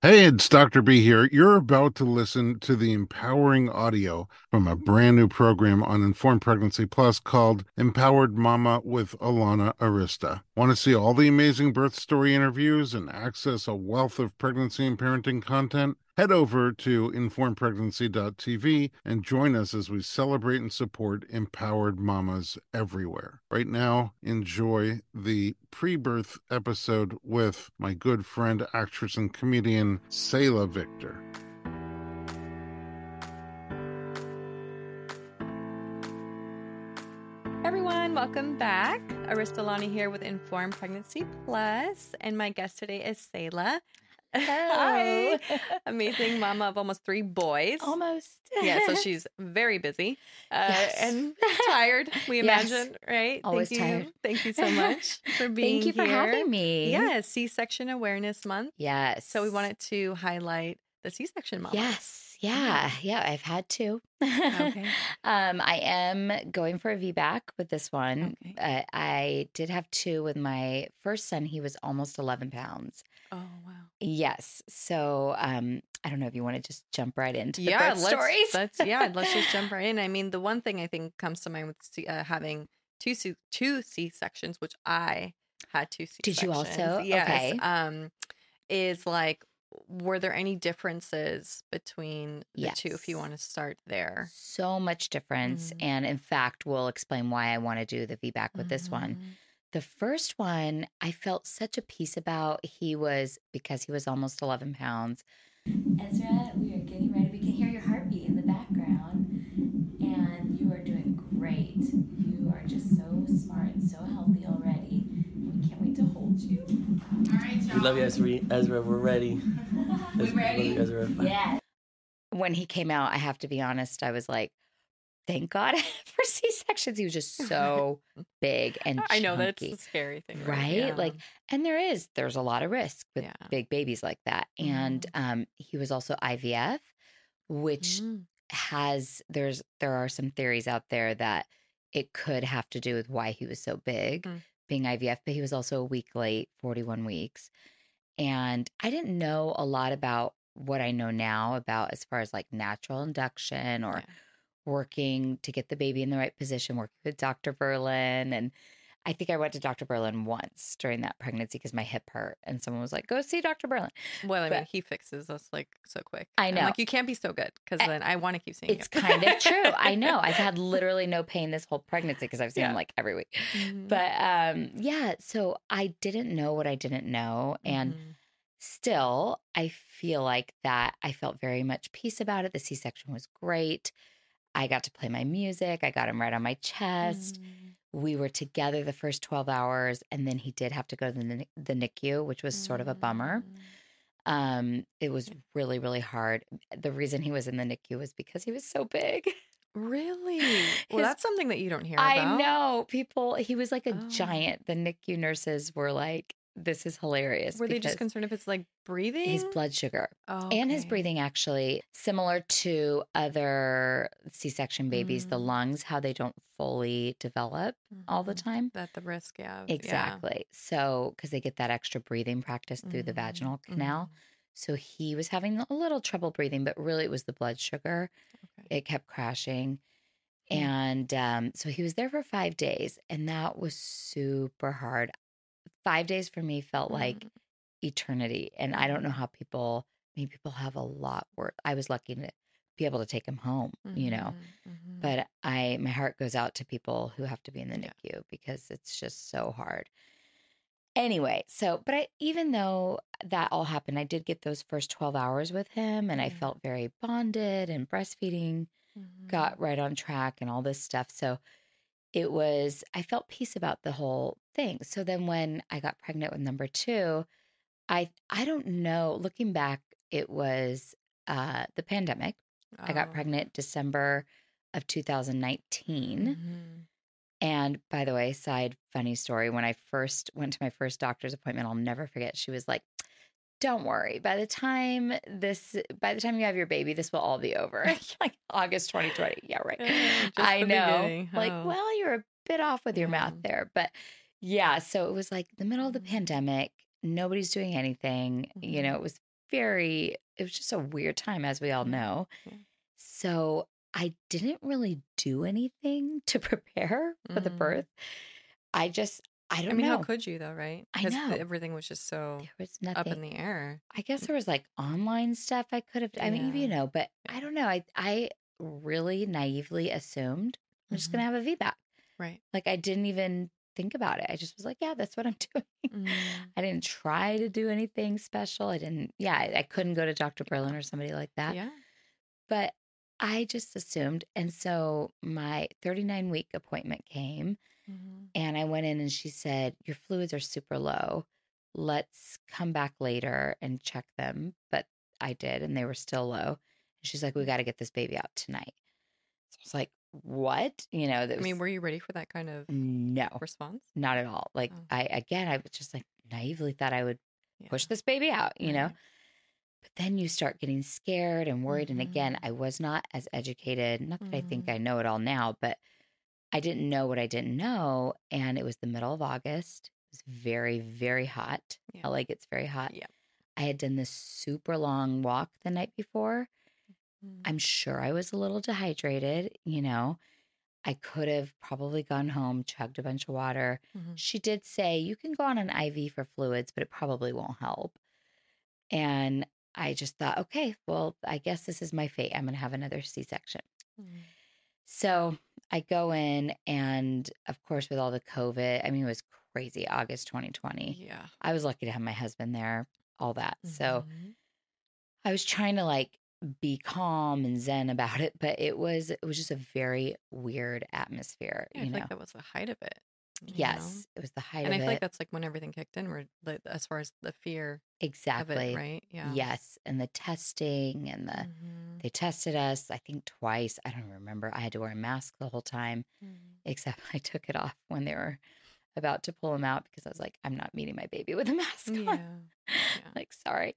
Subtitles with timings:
[0.00, 0.80] Hey, it's Dr.
[0.80, 1.28] B here.
[1.32, 6.40] You're about to listen to the empowering audio from a brand new program on Informed
[6.40, 10.42] Pregnancy Plus called Empowered Mama with Alana Arista.
[10.56, 14.86] Want to see all the amazing birth story interviews and access a wealth of pregnancy
[14.86, 15.96] and parenting content?
[16.18, 23.40] Head over to informedpregnancy.tv and join us as we celebrate and support empowered mamas everywhere.
[23.52, 30.66] Right now, enjoy the pre birth episode with my good friend, actress, and comedian, Selah
[30.66, 31.22] Victor.
[37.62, 39.06] everyone, welcome back.
[39.28, 43.80] Arista Lani here with Informed Pregnancy Plus, and my guest today is Selah.
[44.46, 45.38] Hi.
[45.86, 47.78] Amazing mama of almost three boys.
[47.82, 48.28] Almost.
[48.62, 50.18] yeah, so she's very busy
[50.50, 50.94] uh, Yes.
[51.00, 51.34] and
[51.66, 52.70] tired, we Yes.
[52.70, 53.40] imagine, right?
[53.44, 53.86] Always Thank you.
[53.86, 54.06] tired.
[54.22, 55.82] Thank you so much for being here.
[55.82, 56.16] Thank you for here.
[56.16, 56.90] having me.
[56.92, 58.72] Yeah, C-section awareness month.
[58.76, 59.26] Yes.
[59.26, 61.74] So we wanted to highlight the C-section mama.
[61.76, 62.24] Yes.
[62.40, 62.90] Yeah.
[63.02, 63.22] Yeah.
[63.26, 64.00] I've had two.
[64.22, 64.84] Okay.
[65.24, 68.36] um, I am going for a VBAC with this one.
[68.46, 68.54] Okay.
[68.56, 71.44] Uh, I did have two with my first son.
[71.46, 73.02] He was almost 11 pounds.
[73.32, 73.72] Oh, wow.
[74.00, 74.62] Yes.
[74.68, 77.90] So um, I don't know if you want to just jump right into the yeah,
[77.90, 78.54] birth let's, stories.
[78.54, 79.98] let's yeah, let's just jump right in.
[79.98, 82.68] I mean, the one thing I think comes to mind with C, uh, having
[83.00, 85.34] two C, two C sections, which I
[85.72, 86.14] had two C.
[86.22, 87.00] Did you also?
[87.00, 87.28] Yes.
[87.28, 87.58] Okay.
[87.60, 88.10] Um,
[88.70, 89.44] is like,
[89.88, 92.90] were there any differences between the two?
[92.92, 94.28] If you want to start there.
[94.32, 95.72] so much difference.
[95.72, 95.82] Mhm.
[95.82, 99.36] And in fact, we'll explain why I want to do the VBAC with this one.
[99.72, 102.64] The first one, I felt such a peace about.
[102.64, 105.24] He was, because he was almost 11 pounds.
[105.66, 107.28] Ezra, we are getting ready.
[107.30, 109.44] We can hear your heartbeat in the background,
[110.00, 111.76] and you are doing great.
[111.76, 115.04] You are just so smart and so healthy already.
[115.36, 116.64] We can't wait to hold you.
[116.66, 118.40] All right, We love you, Ezra.
[118.50, 119.34] Ezra, we're ready.
[120.16, 121.08] we Ezra, love you, Ezra.
[121.20, 121.60] Yes.
[122.30, 124.50] When he came out, I have to be honest, I was like,
[125.26, 125.74] thank God
[126.76, 128.00] for He was just so
[128.40, 129.74] big and I know that's chunky.
[129.74, 130.48] a scary thing, right?
[130.48, 130.76] Right?
[130.88, 130.94] Yeah.
[130.94, 131.14] Like,
[131.50, 133.32] and there is, there's a lot of risk with Yeah.
[133.50, 134.48] big babies like that.
[134.58, 136.80] And um, he was also IVF,
[137.48, 138.24] which Mm.
[138.50, 141.46] has there's there are some theories out there that
[141.92, 144.42] it could have to do with why he was so big Mm.
[144.68, 147.50] being IVF, but he was also a week late, 41 weeks.
[148.18, 152.32] And I didn't know a lot about what I know now about as far as
[152.32, 154.14] like natural induction or Yeah.
[154.68, 157.52] Working to get the baby in the right position, working with Dr.
[157.52, 158.32] Berlin.
[158.32, 158.52] And
[159.06, 159.86] I think I went to Dr.
[159.86, 162.36] Berlin once during that pregnancy because my hip hurt.
[162.44, 163.66] And someone was like, go see Dr.
[163.66, 163.88] Berlin.
[164.26, 166.28] Well, I mean, he fixes us like so quick.
[166.36, 166.60] I I'm know.
[166.62, 169.00] like, you can't be so good because then I want to keep seeing It's you.
[169.00, 169.70] kind of true.
[169.76, 170.18] I know.
[170.20, 172.70] I've had literally no pain this whole pregnancy because I've seen Yeah.
[172.70, 173.34] him like every week.
[173.56, 173.88] Mhm.
[173.88, 177.56] But um, yeah, so I didn't know what I didn't know.
[177.64, 178.14] And Mhm.
[178.58, 182.52] still, I feel like that I felt very much peace about it.
[182.52, 183.92] The C section was great.
[184.54, 187.40] I got to play my music, I got him right on my chest.
[187.40, 187.44] Mm.
[187.92, 191.18] We were together the first 12 hours, and then he did have to go to
[191.18, 193.42] the, the NICU, which was sort of a bummer.
[193.42, 193.52] Mm.
[194.30, 196.44] Um, it was really, really hard.
[196.76, 199.28] The reason he was in the NICU was because he was so big.
[199.74, 200.38] Really?
[200.40, 203.34] His- Well, that's something that you don't hear I know people.
[203.36, 204.08] He was like a Oh.
[204.08, 204.66] giant.
[204.66, 208.66] The NICU nurses were like, "This is hilarious." Were they just concerned if it's like
[208.84, 209.30] breathing?
[209.30, 215.26] his blood sugar oh, and his breathing actually similar to other C-section babies.
[215.26, 215.46] The Mm.
[215.46, 217.76] lungs, how they don't fully develop
[218.08, 218.42] all the Mhm.
[218.42, 218.70] time.
[218.74, 219.62] That the risk, yeah.
[219.62, 219.74] of- yeah.
[219.74, 220.46] Exactly.
[220.52, 224.06] So because they get that extra breathing practice through the Mhm, vaginal canal.
[224.06, 224.10] mhm.
[224.54, 228.10] So he was having a little trouble breathing, but really it was the blood sugar.
[228.44, 228.66] Okay.
[228.70, 229.80] It kept crashing.
[230.50, 230.56] Mm.
[230.56, 235.12] And um, so he was there for five days, and that was super hard.
[235.88, 237.30] Five days for me felt like Mm.
[237.82, 238.50] eternity.
[238.58, 241.54] And I don't know how people, I mean, people have a lot worse.
[241.64, 242.30] I was lucky to
[242.76, 244.36] be able to take him home, you know.
[244.36, 245.02] Mhm, mhm.
[245.02, 247.92] But I, my heart goes out to people who have to be in the Yeah.
[248.04, 249.90] NICU because it's just so hard.
[250.96, 255.14] Anyway, so, but I, even though that all happened, I did get those first 12
[255.14, 259.28] hours with him and I felt very bonded and breastfeeding Mhm.
[259.28, 261.10] got right on track and all this stuff.
[261.10, 261.38] So
[262.12, 264.80] it was, I felt peace about the whole thing.
[264.82, 267.24] So then when I got pregnant with number two,
[267.88, 270.94] I, I don't know, looking back, it was
[271.28, 272.34] uh, the pandemic.
[272.78, 273.12] I got Oh.
[273.12, 274.24] pregnant December
[274.74, 276.36] of 2019.
[276.36, 276.84] Mhm.
[277.40, 281.32] And by the way, side funny story, when I first went to my first doctor's
[281.34, 282.82] appointment, I'll never forget, she was like,
[283.60, 284.18] don't worry.
[284.18, 287.54] By the time this, by the time you have your baby, this will all be
[287.56, 287.84] over.
[288.20, 289.42] like August 2020.
[289.44, 289.78] Yeah, right.
[289.78, 291.26] Just I know.
[291.32, 291.66] Like, Oh.
[291.66, 293.40] well, you're a bit off with your math Yeah.
[293.50, 293.70] there.
[293.74, 293.90] But
[294.40, 296.06] yeah, so it was like the middle of the Mhm.
[296.08, 296.72] pandemic.
[297.02, 298.50] Nobody's doing anything.
[298.60, 299.18] You know, it was
[299.50, 302.28] very, it was just a weird time, as we all Yeah, know.
[302.44, 302.54] yeah.
[302.96, 307.58] So I didn't really do anything to prepare for the Mm.
[307.58, 307.86] birth.
[308.74, 309.96] I just, I don't I mean, know.
[309.96, 310.86] how could you though, right?
[310.92, 311.30] I know.
[311.38, 313.80] everything was just so there was up in the air.
[313.96, 316.10] I guess there was like online stuff I could have.
[316.20, 317.36] I mean, you know, but Yeah.
[317.36, 317.66] I don't know.
[317.66, 320.58] I I really naively assumed
[320.90, 321.72] I'm just gonna have a VBAC.
[322.18, 322.40] Right.
[322.52, 324.26] Like I didn't even think about it.
[324.28, 325.64] I just was like, yeah, that's what I'm doing.
[326.06, 326.12] Mm.
[326.56, 328.68] I didn't try to do anything special.
[328.68, 329.14] I didn't.
[329.18, 330.44] Yeah, I, I couldn't go to Dr.
[330.44, 331.54] Berlin or somebody like that.
[331.54, 331.70] Yeah.
[332.48, 332.74] But
[333.20, 337.56] I just assumed, and so my 39 week appointment came,
[337.90, 338.28] Mhm.
[338.34, 341.24] and I went in and she said, Your fluids are super low.
[341.74, 344.54] Let's come back later and check them.
[344.70, 344.86] But
[345.20, 346.48] I did, and they were still low.
[346.58, 346.58] And
[347.04, 348.74] she's like, We got to get this baby out tonight.
[349.50, 350.86] So I was like, What?
[350.90, 353.82] You know, that I mean, were you ready for that kind of no, response?
[353.94, 354.50] not at all.
[354.54, 354.84] Like, Oh.
[354.90, 357.18] I, again, I was just like naively thought I would
[357.60, 357.68] Yeah.
[357.68, 358.90] push this baby out, you know?
[359.82, 361.90] But then you start getting scared and worried.
[361.90, 362.38] And again, Mhm.
[362.42, 364.00] I was not as educated.
[364.00, 364.72] Not that I think Mhm.
[364.74, 365.78] I know it all now, but
[366.52, 368.14] I didn't know what I didn't know.
[368.30, 369.90] And it was the middle of August.
[370.12, 371.78] It was very, very hot.
[371.92, 372.02] Yeah.
[372.08, 372.94] LA gets very hot.
[372.94, 373.06] Yeah.
[373.56, 376.48] I had done this super long walk the night before.
[377.24, 377.42] Mm.
[377.44, 380.18] I'm sure I was a little dehydrated, you know.
[380.84, 383.80] I could have probably gone home, chugged a bunch of water.
[383.96, 384.12] Mhm.
[384.16, 387.58] She did say you can go on an IV for fluids, but it probably won't
[387.58, 387.98] help.
[388.90, 392.32] And I just thought, okay, well, I guess this is my fate.
[392.34, 393.60] I'm going to have another C section.
[394.00, 394.22] Mm.
[394.86, 395.38] So
[395.70, 399.22] I go in, and of course, with all the COVID, I mean, it was
[399.52, 400.96] crazy August 2020.
[400.98, 401.26] Yeah.
[401.42, 402.86] I was lucky to have my husband there,
[403.18, 403.58] all that.
[403.64, 404.34] So Mhm.
[405.24, 406.18] I was trying to like
[406.60, 410.84] be calm and zen about it, but it was it was just a very weird
[410.92, 412.02] atmosphere, Yeah, I you feel know.
[412.02, 412.98] like that was the height of it.
[413.42, 413.54] you know?
[413.58, 414.90] yes, it was the height And I feel it.
[414.92, 418.74] like that's like when everything kicked in, where like, as far as the fear exactly.
[418.74, 419.02] it, right?
[419.10, 419.32] Yeah.
[419.32, 422.02] Yes, and the testing and the Mhm.
[422.02, 423.78] they tested us, I think twice.
[423.84, 424.52] I don't remember.
[424.54, 426.60] I had to wear a mask the whole time, Mhm.
[426.64, 428.38] except I took it off when they were
[428.96, 431.48] about to pull him out because I was like, I'm not meeting my baby with
[431.48, 432.04] a mask on.
[432.04, 432.38] Yeah.
[432.68, 433.10] Yeah.
[433.16, 433.74] like, sorry.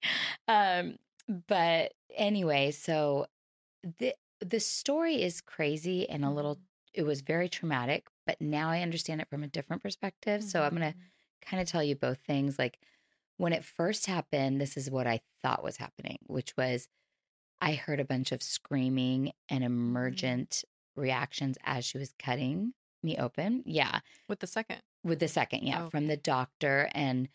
[0.48, 0.98] Um,
[1.28, 3.28] but anyway, so
[4.00, 6.66] the the story is crazy and a little Mhm.
[6.94, 10.44] it was very traumatic, but now I understand it from a different perspective.
[10.44, 11.12] So I'm gonna Mhm.
[11.42, 12.60] kind of tell you both things.
[12.60, 12.80] Like
[13.38, 16.88] when it first happened, this is what I thought was happening, which was
[17.62, 20.64] I heard a bunch of screaming and emergent
[20.96, 22.74] reactions as she was cutting
[23.04, 23.64] me open.
[23.66, 24.02] Yeah.
[24.28, 24.82] with the second.
[25.04, 26.90] With the second, yeah, Oh, from the doctor.
[26.94, 27.30] And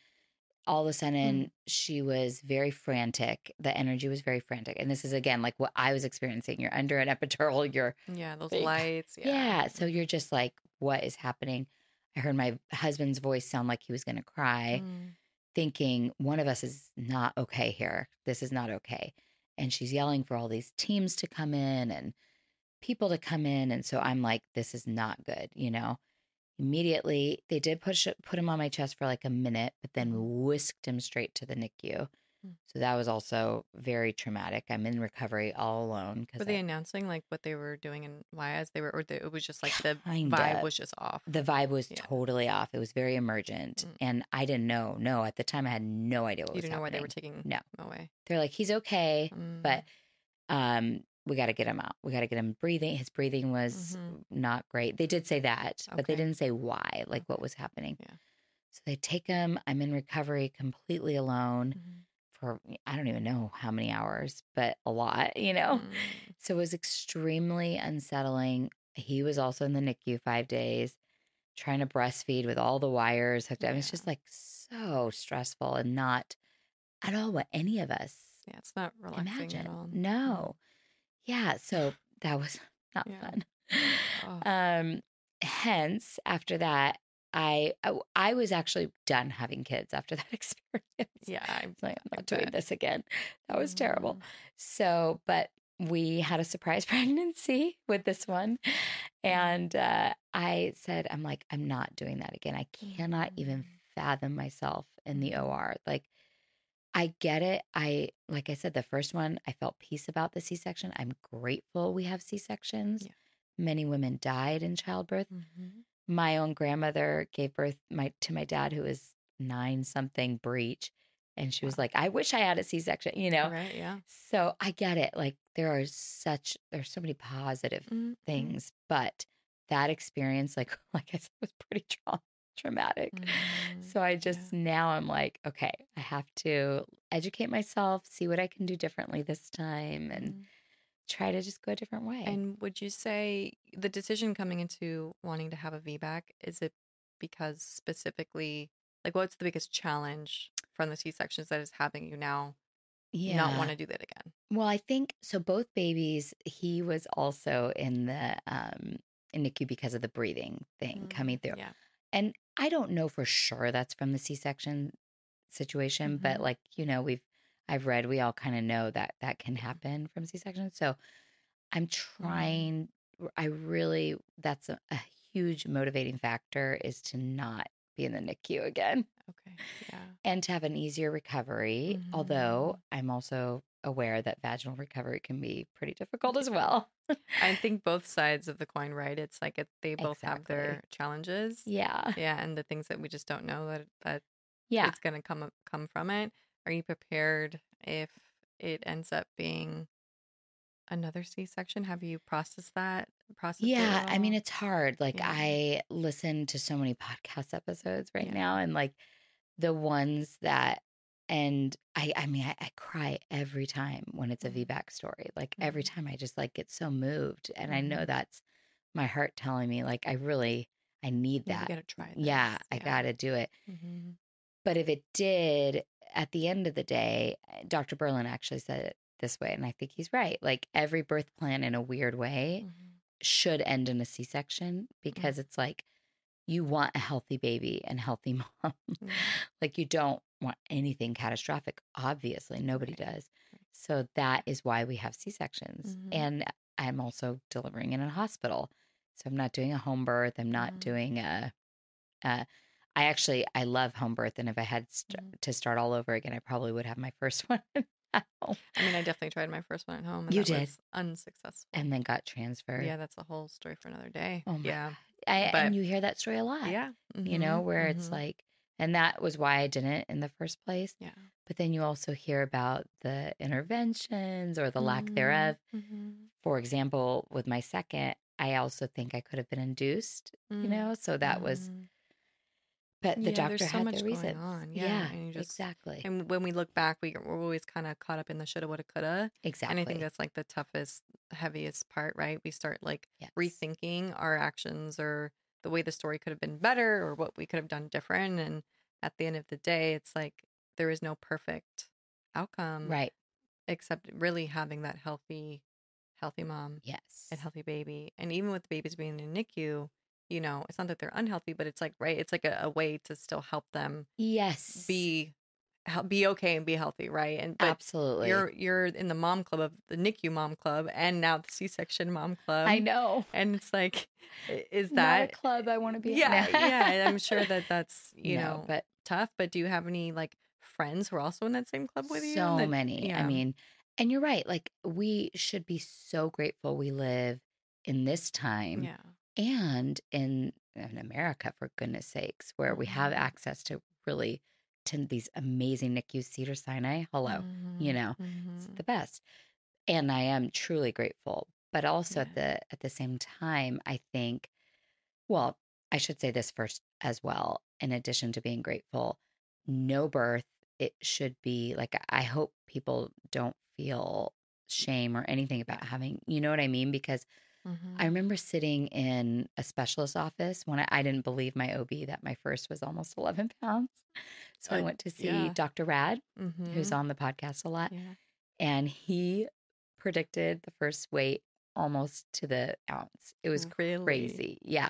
[0.67, 3.55] all of a sudden she was very frantic.
[3.61, 4.77] The energy was very frantic.
[4.81, 6.61] And this is again like what I was experiencing.
[6.61, 8.65] You're under an epidural, you're Yeah, those Big.
[8.65, 9.17] lights.
[9.19, 9.27] yeah.
[9.29, 9.67] Yeah.
[9.69, 11.67] So you're just like, what is happening?
[12.17, 15.11] I heard my husband's voice sound like he was going to cry, Mm.
[15.55, 18.09] thinking one of us is not okay here.
[18.25, 19.13] This is not okay.
[19.59, 22.13] And she's yelling for all these teams to come in and
[22.83, 23.71] people to come in.
[23.73, 25.99] And so I'm like, this is not good, you know?
[26.59, 30.13] Immediately, they did push put him on my chest for like a minute, but then
[30.13, 30.45] Mhm.
[30.45, 32.09] whisked him straight to the NICU.
[32.47, 32.55] Mm.
[32.67, 34.65] So that was also very traumatic.
[34.71, 38.53] I'm in recovery all alone Were they announcing like what they were doing and why
[38.53, 41.23] as they were, or the, it was just like the vibe was just off?
[41.27, 41.97] the vibe was Yeah.
[42.01, 42.71] totally off.
[42.73, 43.97] It was very emergent, Mm.
[44.01, 44.97] and I didn't know.
[44.99, 47.01] No, at the time, I had no idea what you was didn't know why they
[47.01, 47.57] were taking No.
[47.57, 48.11] him away.
[48.27, 49.63] They're like, he's okay, Mm.
[49.63, 49.85] but
[50.49, 51.97] um, we got to get him out.
[52.03, 52.97] We got to get him breathing.
[52.97, 54.25] His breathing was Mhm.
[54.31, 54.97] not great.
[54.97, 57.97] They did say that, but they didn't say why, like what was happening.
[58.01, 58.15] Yeah.
[58.71, 59.59] So they take him.
[59.67, 62.03] I'm in recovery, completely alone Mhm.
[62.33, 65.79] for I don't even know how many hours, but a lot, you know.
[65.83, 65.93] Mm.
[66.39, 68.71] So it was extremely unsettling.
[68.95, 70.97] He was also in the NICU five days,
[71.57, 73.75] trying to breastfeed with all the wires hooked up.
[73.75, 76.37] It's just like so stressful and not
[77.03, 79.61] at all what any of us Yeah, it's not relaxing imagine.
[79.61, 79.89] at all.
[79.91, 80.57] No.
[81.27, 81.57] Yeah.
[81.59, 82.59] So that was
[82.95, 83.21] not Yeah.
[83.21, 83.45] fun.
[84.23, 84.41] Oh.
[84.51, 85.01] Um,
[85.43, 86.99] hence, after that,
[87.35, 91.11] I, I I was actually done having kids after that experience.
[91.27, 93.05] Yeah, I, It's like I'm not doing this again.
[93.49, 94.15] That was terrible.
[94.15, 94.23] Mhm.
[94.57, 98.59] So, but we had a surprise pregnancy with this one.
[99.25, 102.55] And uh, I said, I'm like, I'm not doing that again.
[102.55, 103.65] I cannot even Mhm.
[103.97, 105.35] fathom myself in the.
[105.37, 105.77] OR.
[105.87, 106.05] Like,
[106.97, 107.63] I get it.
[107.75, 110.93] I, like I said, the first one, I felt peace about the C section.
[110.97, 113.07] I'm grateful we have C sections.
[113.07, 113.13] Yeah.
[113.59, 115.29] Many women died in childbirth.
[115.31, 115.85] Mhm.
[116.09, 120.93] My own grandmother gave birth my to my dad, who was nine something breech.
[121.37, 121.79] And she was Wow.
[121.79, 123.51] like, I wish I had a C section, you know?
[123.51, 124.01] Right, yeah.
[124.09, 125.17] So I get it.
[125.17, 128.15] Like there are such there's so many positive Mhm.
[128.27, 129.27] things, but
[129.69, 132.23] that experience, like like I said, was pretty trau-
[132.57, 133.13] traumatic.
[133.15, 133.27] Mm,
[133.93, 138.47] So I just now I'm like, okay, I have to educate myself, see what I
[138.47, 140.43] can do differently this time, and mm.
[141.09, 142.23] try to just go a different way.
[142.27, 146.73] And would you say the decision coming into wanting to have a VBAC is it
[147.19, 148.71] because specifically,
[149.05, 152.55] like, what's the biggest challenge from the C sections that is having you now
[153.13, 153.37] yeah.
[153.37, 154.33] not want to do that again?
[154.51, 155.39] Well, I think so.
[155.39, 158.99] Both babies, he was also in the um,
[159.33, 161.55] in NICU because of the breathing thing coming through.
[161.57, 161.71] Yeah.
[162.17, 164.99] And I don't know for sure that's from the C-section
[165.51, 166.43] situation, but Mhm.
[166.43, 167.23] like, you know, we've
[167.69, 170.73] I've read we all kind of know that that can happen from C-section.
[170.73, 170.97] So
[171.73, 172.91] I'm trying
[173.37, 175.01] I really that's a, a
[175.33, 179.57] huge motivating factor is to not be in the NICU again Okay.
[179.91, 179.99] Yeah.
[180.25, 181.99] and to have an easier recovery.
[182.13, 182.99] Although mm-hmm.
[182.99, 186.89] I'm also aware that vaginal recovery can be pretty difficult as well.
[187.43, 189.19] I think both sides of the coin, right?
[189.19, 191.63] It's like it, they both have their challenges.
[191.67, 192.13] yeah.
[192.17, 194.23] Yeah, and the things that we just don't know that that
[194.69, 194.89] Yeah.
[194.89, 196.33] it's going to come come from it.
[196.67, 198.11] Are you prepared if
[198.59, 199.87] it ends up being
[200.89, 201.85] another C-section?
[201.85, 203.09] Have you processed that?
[203.37, 205.01] Processed Yeah, I mean it's hard.
[205.01, 205.23] Like Yeah.
[205.23, 208.33] I listen to so many podcast episodes right Yeah.
[208.33, 208.95] now and like
[209.59, 210.83] the ones that
[211.29, 214.53] and I I mean I, I cry every time when it's a Mhm.
[214.53, 215.31] VBAC story.
[215.37, 215.85] Like every Mhm.
[215.85, 218.07] time I just like get so moved and I know Mhm.
[218.07, 218.43] that's
[218.95, 220.71] my heart telling me like I really
[221.05, 221.61] I need that.
[221.63, 222.15] You got to try.
[222.15, 222.69] yeah, this.
[222.73, 223.51] I got to do it.
[223.67, 224.19] hmm
[224.65, 227.37] But if it did, at the end of the day,
[227.69, 227.97] Dr.
[227.97, 230.39] Berlin actually said it this way, and I think he's right.
[230.43, 232.97] Like every birth plan in a weird way Mm-hmm.
[233.23, 235.85] should end in a C section because it's like
[236.47, 238.75] you want a healthy baby and healthy mom.
[239.01, 239.13] Yeah.
[239.61, 241.81] like you don't want anything catastrophic.
[241.97, 242.99] Obviously, nobody Right.
[242.99, 243.31] does.
[243.73, 245.97] So that is why we have C sections.
[245.97, 246.11] Mhm.
[246.13, 246.45] And
[246.79, 248.71] I'm also delivering in a hospital.
[249.17, 250.35] So I'm not doing a home birth.
[250.39, 250.81] I'm not Mhm.
[250.81, 251.53] doing a,
[252.25, 252.47] a
[252.97, 255.41] I actually I love home birth, and if I had st- Mhm.
[255.43, 257.63] to start all over again, I probably would have my first one
[258.79, 260.27] I mean, I definitely tried my first one at home.
[260.29, 260.61] And You did.
[260.61, 261.69] was unsuccessful.
[261.73, 262.85] and then got transferred.
[262.85, 264.45] yeah, that's a whole story for another day.
[264.47, 264.91] Oh yeah.
[265.27, 266.71] I, but- and you hear that story a lot.
[266.71, 266.91] Yeah.
[267.15, 268.13] you know, Mhm, where it's mhm.
[268.13, 268.45] like,
[268.79, 270.95] and that was why I didn't in the first place.
[271.01, 271.11] Yeah.
[271.47, 275.57] But then you also hear about the interventions or the lack Mhm, thereof.
[275.75, 280.69] mhm, For example, with my second, I also think I could have been induced, you
[280.69, 281.89] mm, know, so that was, mhm.
[283.09, 284.37] But the Yeah, doctor there's so had much the going reasons.
[284.37, 284.75] on.
[284.75, 286.05] Yeah, and just- exactly.
[286.05, 288.69] And when we look back, we, we're always kind of caught up in the shoulda,
[288.69, 289.31] woulda, coulda.
[289.43, 289.71] exactly.
[289.71, 292.41] And I think that's like the toughest, heaviest part, right?
[292.45, 293.33] We start like Yes.
[293.39, 295.33] rethinking our actions or
[295.63, 298.39] the way the story could have been better or what we could have done different.
[298.41, 298.63] And
[299.03, 300.45] at the end of the day, it's like
[300.77, 301.89] there is no perfect
[302.35, 303.13] outcome, right.
[303.69, 305.63] Except really having that healthy,
[306.17, 307.31] healthy mom Yes.
[307.31, 308.13] and healthy baby.
[308.19, 309.91] And even with the babies being in NICU,
[310.31, 312.71] you know, it's not that they're unhealthy, but it's like right, it's like a, a
[312.71, 314.87] way to still help them Yes.
[314.89, 315.35] be
[316.09, 317.39] be okay and be healthy, right?
[317.39, 318.29] And absolutely.
[318.29, 322.13] you're you're in the mom club of the NICU mom club and now the C-section
[322.13, 322.69] mom club.
[322.69, 323.25] I know.
[323.33, 324.09] And it's like,
[324.73, 327.07] is that club I want to be yeah, yeah.
[327.09, 329.31] I'm sure that that's you No, know but tough.
[329.39, 332.25] But do you have any like friends who are also in that same club with
[332.25, 332.35] you?
[332.35, 333.13] so that- many.
[333.15, 333.55] I mean,
[333.99, 334.47] and you're right.
[334.47, 337.41] Like we should be so grateful we live
[337.85, 338.97] in this time yeah,
[339.37, 343.15] and in in America, for goodness sakes, where we have Mhm.
[343.15, 344.43] access to really
[344.87, 347.05] to these amazing NICU Cedar Sinai.
[347.13, 347.45] Hello,
[347.79, 348.17] you Mhm, know,
[348.57, 348.77] it's mhm.
[348.77, 349.23] the best.
[349.89, 351.49] And I am truly grateful.
[351.73, 354.51] But also at the at the same time, I think,
[355.29, 355.59] well,
[355.93, 357.63] I should say this first as well.
[357.81, 359.19] In addition to being grateful,
[359.67, 360.45] no birth,
[360.79, 364.35] it should be like I hope people don't feel
[364.69, 366.91] shame or anything about having, you know what I mean?
[366.91, 367.27] Because
[367.67, 367.97] Mhm.
[367.99, 372.23] I remember sitting in a specialist office when I, I didn't believe my OB that
[372.23, 373.91] my first was almost 11 pounds.
[374.61, 375.53] So I went to see yeah.
[375.53, 375.85] Dr.
[375.85, 376.21] Rad,
[376.73, 376.97] who's Mhm.
[376.97, 378.15] on the podcast a lot, yeah.
[378.61, 379.49] and he
[379.99, 381.43] predicted the first weight
[381.75, 383.35] almost to the ounce.
[383.43, 384.05] It was Really?
[384.05, 384.59] crazy.
[384.63, 384.89] Yeah.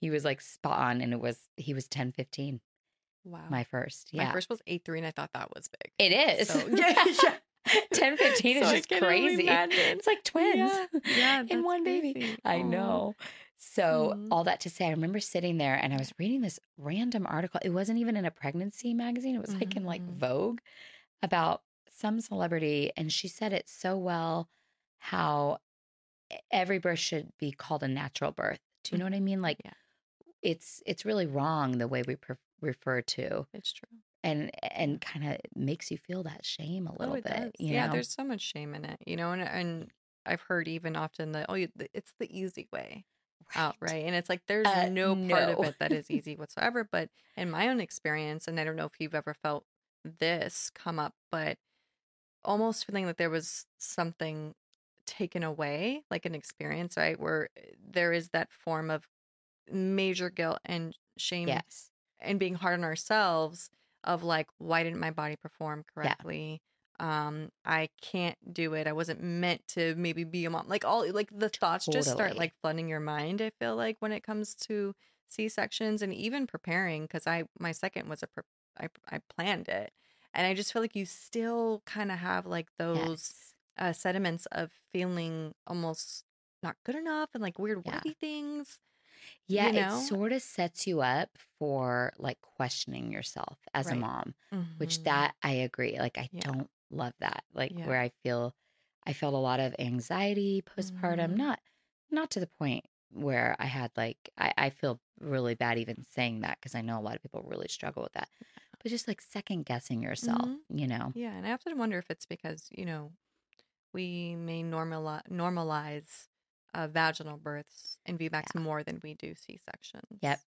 [0.00, 2.60] He was like spot on, and it was, he was 10, 15,
[3.24, 3.46] Wow.
[3.50, 4.12] my first.
[4.14, 5.92] My first was eight three, and I thought that was big.
[5.98, 6.48] it is.
[6.48, 7.36] So, yeah, yeah.
[7.92, 9.62] 10, 15 is So just crazy.
[9.98, 12.16] It's like twins Yeah, yeah, in one baby.
[12.16, 12.38] crazy.
[12.44, 12.62] I Aw.
[12.62, 13.16] know.
[13.58, 14.32] So, Mhm.
[14.32, 17.60] all that to say, I remember sitting there and I was reading this random article.
[17.64, 20.18] It wasn't even in a pregnancy magazine, it was like in like Mhm.
[20.18, 20.60] Vogue
[21.22, 22.92] about some celebrity.
[22.96, 24.50] And she said it so well
[24.98, 25.60] how
[26.50, 28.60] every birth should be called a natural birth.
[28.84, 29.42] Do you know what I mean?
[29.42, 29.74] Like, Yeah.
[30.42, 33.88] it's it's really wrong the way we pre- refer to It's true.
[34.24, 37.88] And and kind of makes you feel that shame a little oh, bit you yeah,
[37.88, 39.90] know there's so much shame in it, you know, and and
[40.26, 43.06] I've heard even often that oh, you- it's the easy way,
[43.54, 44.04] outright.
[44.06, 46.84] And it's like there's Uh, no part of it that is easy whatsoever.
[46.90, 49.66] But in my own experience, and I don't know if you've ever felt
[50.04, 51.58] this come up, but
[52.44, 54.54] almost feeling that there was something
[55.06, 57.18] taken away, like an experience, right?
[57.18, 59.08] Where eh, there is that form of
[59.70, 61.90] major guilt and shame Yes.
[62.20, 63.70] and being hard on ourselves
[64.04, 66.60] of like why didn't my body perform correctly?
[67.00, 68.86] Um i can't do it.
[68.86, 70.68] I wasn't meant to maybe be a mom.
[70.68, 74.12] Like all like the thoughts just start like flooding your mind i feel like when
[74.12, 74.94] it comes to
[75.26, 78.42] c-sections and even preparing because i my second was a pre-
[78.78, 79.90] I, I planned it
[80.34, 83.54] and i just feel like you still kind of have like those Yes.
[83.78, 86.24] uh sediments of feeling almost
[86.62, 88.00] not good enough and like weird Yeah.
[88.20, 88.78] things
[89.46, 89.72] Yeah, you know?
[89.74, 94.34] it sort of sets you up for like questioning yourself as a mom,
[94.78, 95.02] which Mhm.
[95.04, 95.98] that I agree.
[95.98, 96.42] Like I Yeah.
[96.42, 97.44] don't love that.
[97.52, 97.82] Like Yeah.
[97.82, 98.54] where I feel
[99.06, 101.36] I felt a lot of anxiety postpartum, Mhm.
[101.36, 101.60] not
[102.10, 106.40] not to the point where I had like I, I feel really bad even saying
[106.40, 108.28] that because I know a lot of people really struggle with that.
[108.82, 110.62] But just like second guessing yourself, Mhm.
[110.68, 111.14] you know.
[111.14, 113.12] Yeah, and I often wonder if it's because you know
[113.92, 116.28] we may normalize normalize
[116.74, 120.22] uh, vaginal births and VBACs more than we do C sections.
[120.22, 120.42] Yep.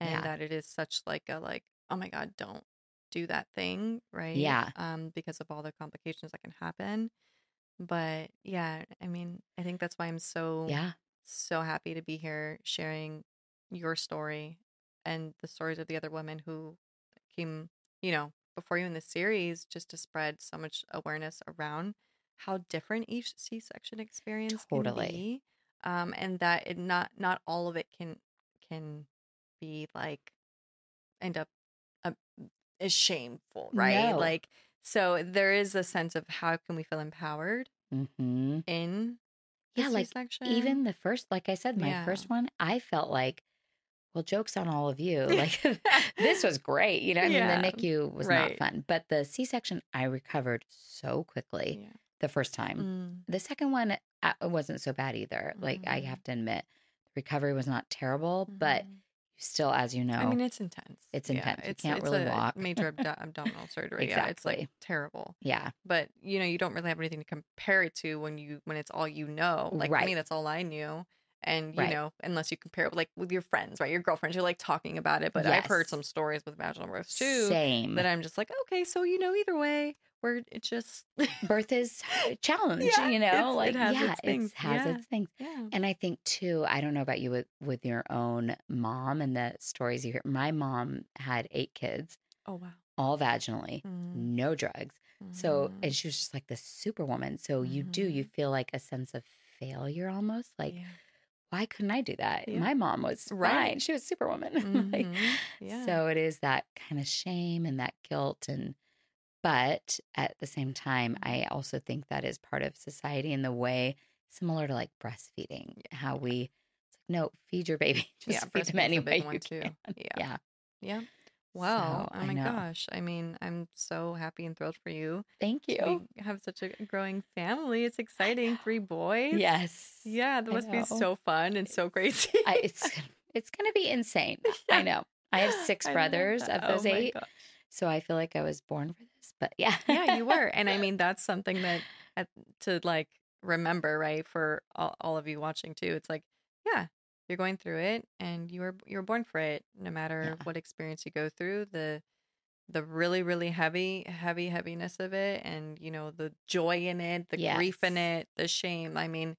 [0.00, 0.24] and Yeah.
[0.24, 2.64] that it is such like a like oh my god, don't
[3.12, 4.56] do that thing, right?
[4.56, 4.72] Yeah.
[4.76, 7.10] um, because of all the complications that can happen.
[7.78, 10.92] But yeah, I mean, I think that's why I'm so Yeah.
[11.24, 13.24] so happy to be here sharing
[13.70, 14.60] your story
[15.04, 16.78] and the stories of the other women who
[17.36, 17.70] came,
[18.02, 21.94] you know, before you in the series just to spread so much awareness around
[22.38, 25.26] how different each C-section experience Totally.
[25.84, 28.18] Um, and that it not not all of it can
[28.68, 29.06] can
[29.60, 30.32] be like
[31.20, 31.48] end up
[32.04, 32.12] uh,
[32.80, 34.16] is shameful, right?
[34.16, 34.18] No.
[34.18, 34.48] Like
[34.82, 39.18] so there is a sense of how can we feel empowered hmm in
[39.74, 40.44] Yeah, like C-section?
[40.44, 41.94] even the first, like I said, my Yeah.
[41.94, 43.44] first one, I felt like,
[44.14, 45.26] well, jokes on all of you.
[45.34, 45.62] Like
[46.18, 47.22] this was great, you know.
[47.22, 48.30] I Yeah, mean, the NICU was right.
[48.30, 51.92] not fun, but the C-section, I recovered so quickly Yeah.
[52.20, 52.88] The first time.
[52.88, 53.24] Mm.
[53.28, 55.54] The second one, uh, it wasn't so bad either.
[55.58, 56.02] Like I Mhm.
[56.02, 56.64] have to admit,
[57.14, 59.02] the recovery was not terrible, but Mhm.
[59.36, 61.08] you still, as you know, I mean, it's intense.
[61.12, 61.68] It's Yeah, intense.
[61.68, 62.56] You can't it's really a walk.
[62.56, 64.08] Major abdo- abdominal surgery.
[64.08, 65.36] Yeah, it's like terrible.
[65.40, 68.60] yeah, But you know, you don't really have anything to compare it to when you
[68.64, 69.74] when it's all you know.
[69.78, 71.06] Like for me, that's all I knew.
[71.44, 71.88] And you Right.
[71.88, 73.90] know, unless you compare it with, like with your friends, right?
[73.92, 75.32] Your girlfriends, you're like talking about it.
[75.32, 77.96] But I've heard some stories with vaginal births too same.
[77.96, 81.04] that I'm just like, okay, so you know, either way, we're it's just
[81.42, 83.52] Birth is a challenge, Yeah, you know.
[83.52, 84.52] it like has yeah, its things.
[84.52, 84.92] it has Yeah.
[84.92, 85.28] its things.
[85.38, 85.68] yeah.
[85.72, 89.36] And I think too, I don't know about you with, with your own mom and
[89.36, 90.22] the stories you hear.
[90.24, 92.72] My mom had eight kids, Oh wow.
[92.96, 94.94] all vaginally, Mm, no drugs.
[95.30, 97.38] So, mhm, and she was just like this superwoman.
[97.38, 99.24] So you do, you feel like a sense of
[99.60, 100.52] failure almost.
[100.58, 100.84] Like, yeah.
[101.50, 102.52] why couldn't I do that?
[102.54, 103.78] My mom was fine.
[103.78, 103.80] Right.
[103.80, 104.88] She was superwoman.
[104.92, 105.84] like, Mhm, yeah.
[105.86, 108.74] So it is that kind of shame and that guilt and
[109.48, 113.50] but at the same time, I also think that is part of society in the
[113.50, 113.96] way
[114.28, 116.50] similar to like breastfeeding, how we
[116.90, 118.06] it's like, no, feed your baby.
[118.20, 119.62] Just yeah, feed them breastfeeding's a any big way one you too.
[119.62, 119.76] can.
[119.96, 120.18] Yeah.
[120.18, 120.36] Yeah.
[120.82, 121.00] Yeah.
[121.54, 122.08] Wow.
[122.10, 122.86] So, oh my gosh.
[122.92, 125.24] I mean, I'm so happy and thrilled for you.
[125.40, 126.04] Thank you.
[126.16, 127.84] We have such a growing family.
[127.84, 128.58] It's exciting.
[128.58, 129.38] Three boys.
[129.38, 130.00] Yes.
[130.04, 132.38] Yeah, that I must be so fun and so crazy.
[132.46, 132.90] I, it's
[133.34, 134.38] it's gonna be insane.
[134.70, 135.04] I know.
[135.32, 137.14] I have six brothers of those Oh eight.
[137.14, 137.28] gosh.
[137.70, 139.34] So I feel like I was born for this.
[139.40, 139.74] But yeah.
[139.88, 140.46] yeah, you were.
[140.46, 141.80] And I mean, that's something that
[142.16, 142.24] uh,
[142.60, 143.08] to like
[143.42, 144.26] remember, right?
[144.26, 145.92] For all, all of you watching too.
[145.94, 146.22] It's like,
[146.66, 146.86] yeah,
[147.28, 150.44] you're going through it and you were you were born for it no matter Yeah.
[150.44, 151.66] what experience you go through.
[151.72, 152.02] The
[152.70, 157.28] the really really heavy heavy heaviness of it and you know the joy in it,
[157.30, 158.96] the grief in it, the shame.
[158.96, 159.36] I mean,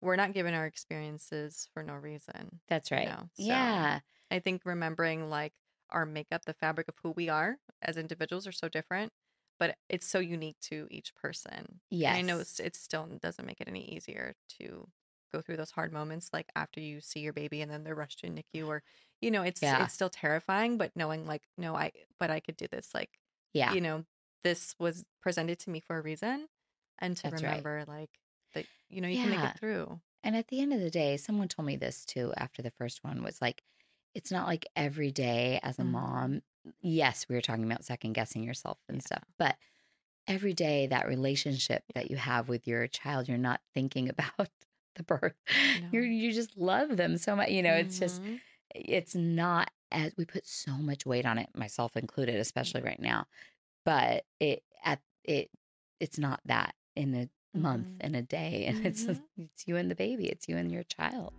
[0.00, 2.60] we're not given our experiences for no reason.
[2.68, 3.08] That's you right.
[3.08, 4.00] know, so- yeah.
[4.30, 5.52] I think remembering like
[5.90, 9.12] our makeup, the fabric of who we are as individuals are so different,
[9.60, 11.82] but it's so unique to each person.
[11.90, 12.08] Yes.
[12.08, 14.88] And I know it's, it still doesn't make it any easier to
[15.32, 18.20] go through those hard moments like after you see your baby and then they're rushed
[18.20, 18.82] to NICU or
[19.22, 19.74] you know, it's Yeah.
[19.74, 22.94] it's still terrifying, but knowing like, no, I but I could do this.
[22.94, 23.18] Like,
[23.52, 23.76] Yeah.
[23.76, 24.04] you know,
[24.44, 26.48] this was presented to me for a reason.
[26.98, 27.66] And to That's right.
[27.68, 28.20] remember like
[28.54, 30.00] that, you know, you can make it through.
[30.22, 33.02] And at the end of the day, someone told me this too after the first
[33.04, 33.62] one was like,
[34.14, 35.84] it's not like every day as a Mhm.
[35.84, 36.42] mom.
[36.82, 39.02] Yes, we were talking about second guessing yourself and Yeah.
[39.02, 39.56] stuff, but
[40.28, 44.50] every day that relationship that you have with your child, you're not thinking about
[44.96, 45.34] the birth.
[45.92, 46.02] You No.
[46.02, 47.50] you just love them so much.
[47.50, 48.40] You know, it's just Mhm.
[48.74, 53.26] it's not as we put so much weight on it, myself included, especially right now.
[53.84, 55.50] But it at it
[56.00, 58.00] it's not that in a month Mhm.
[58.00, 59.28] in a day, and it's Mhm.
[59.38, 61.32] it's you and the baby, it's you and your child.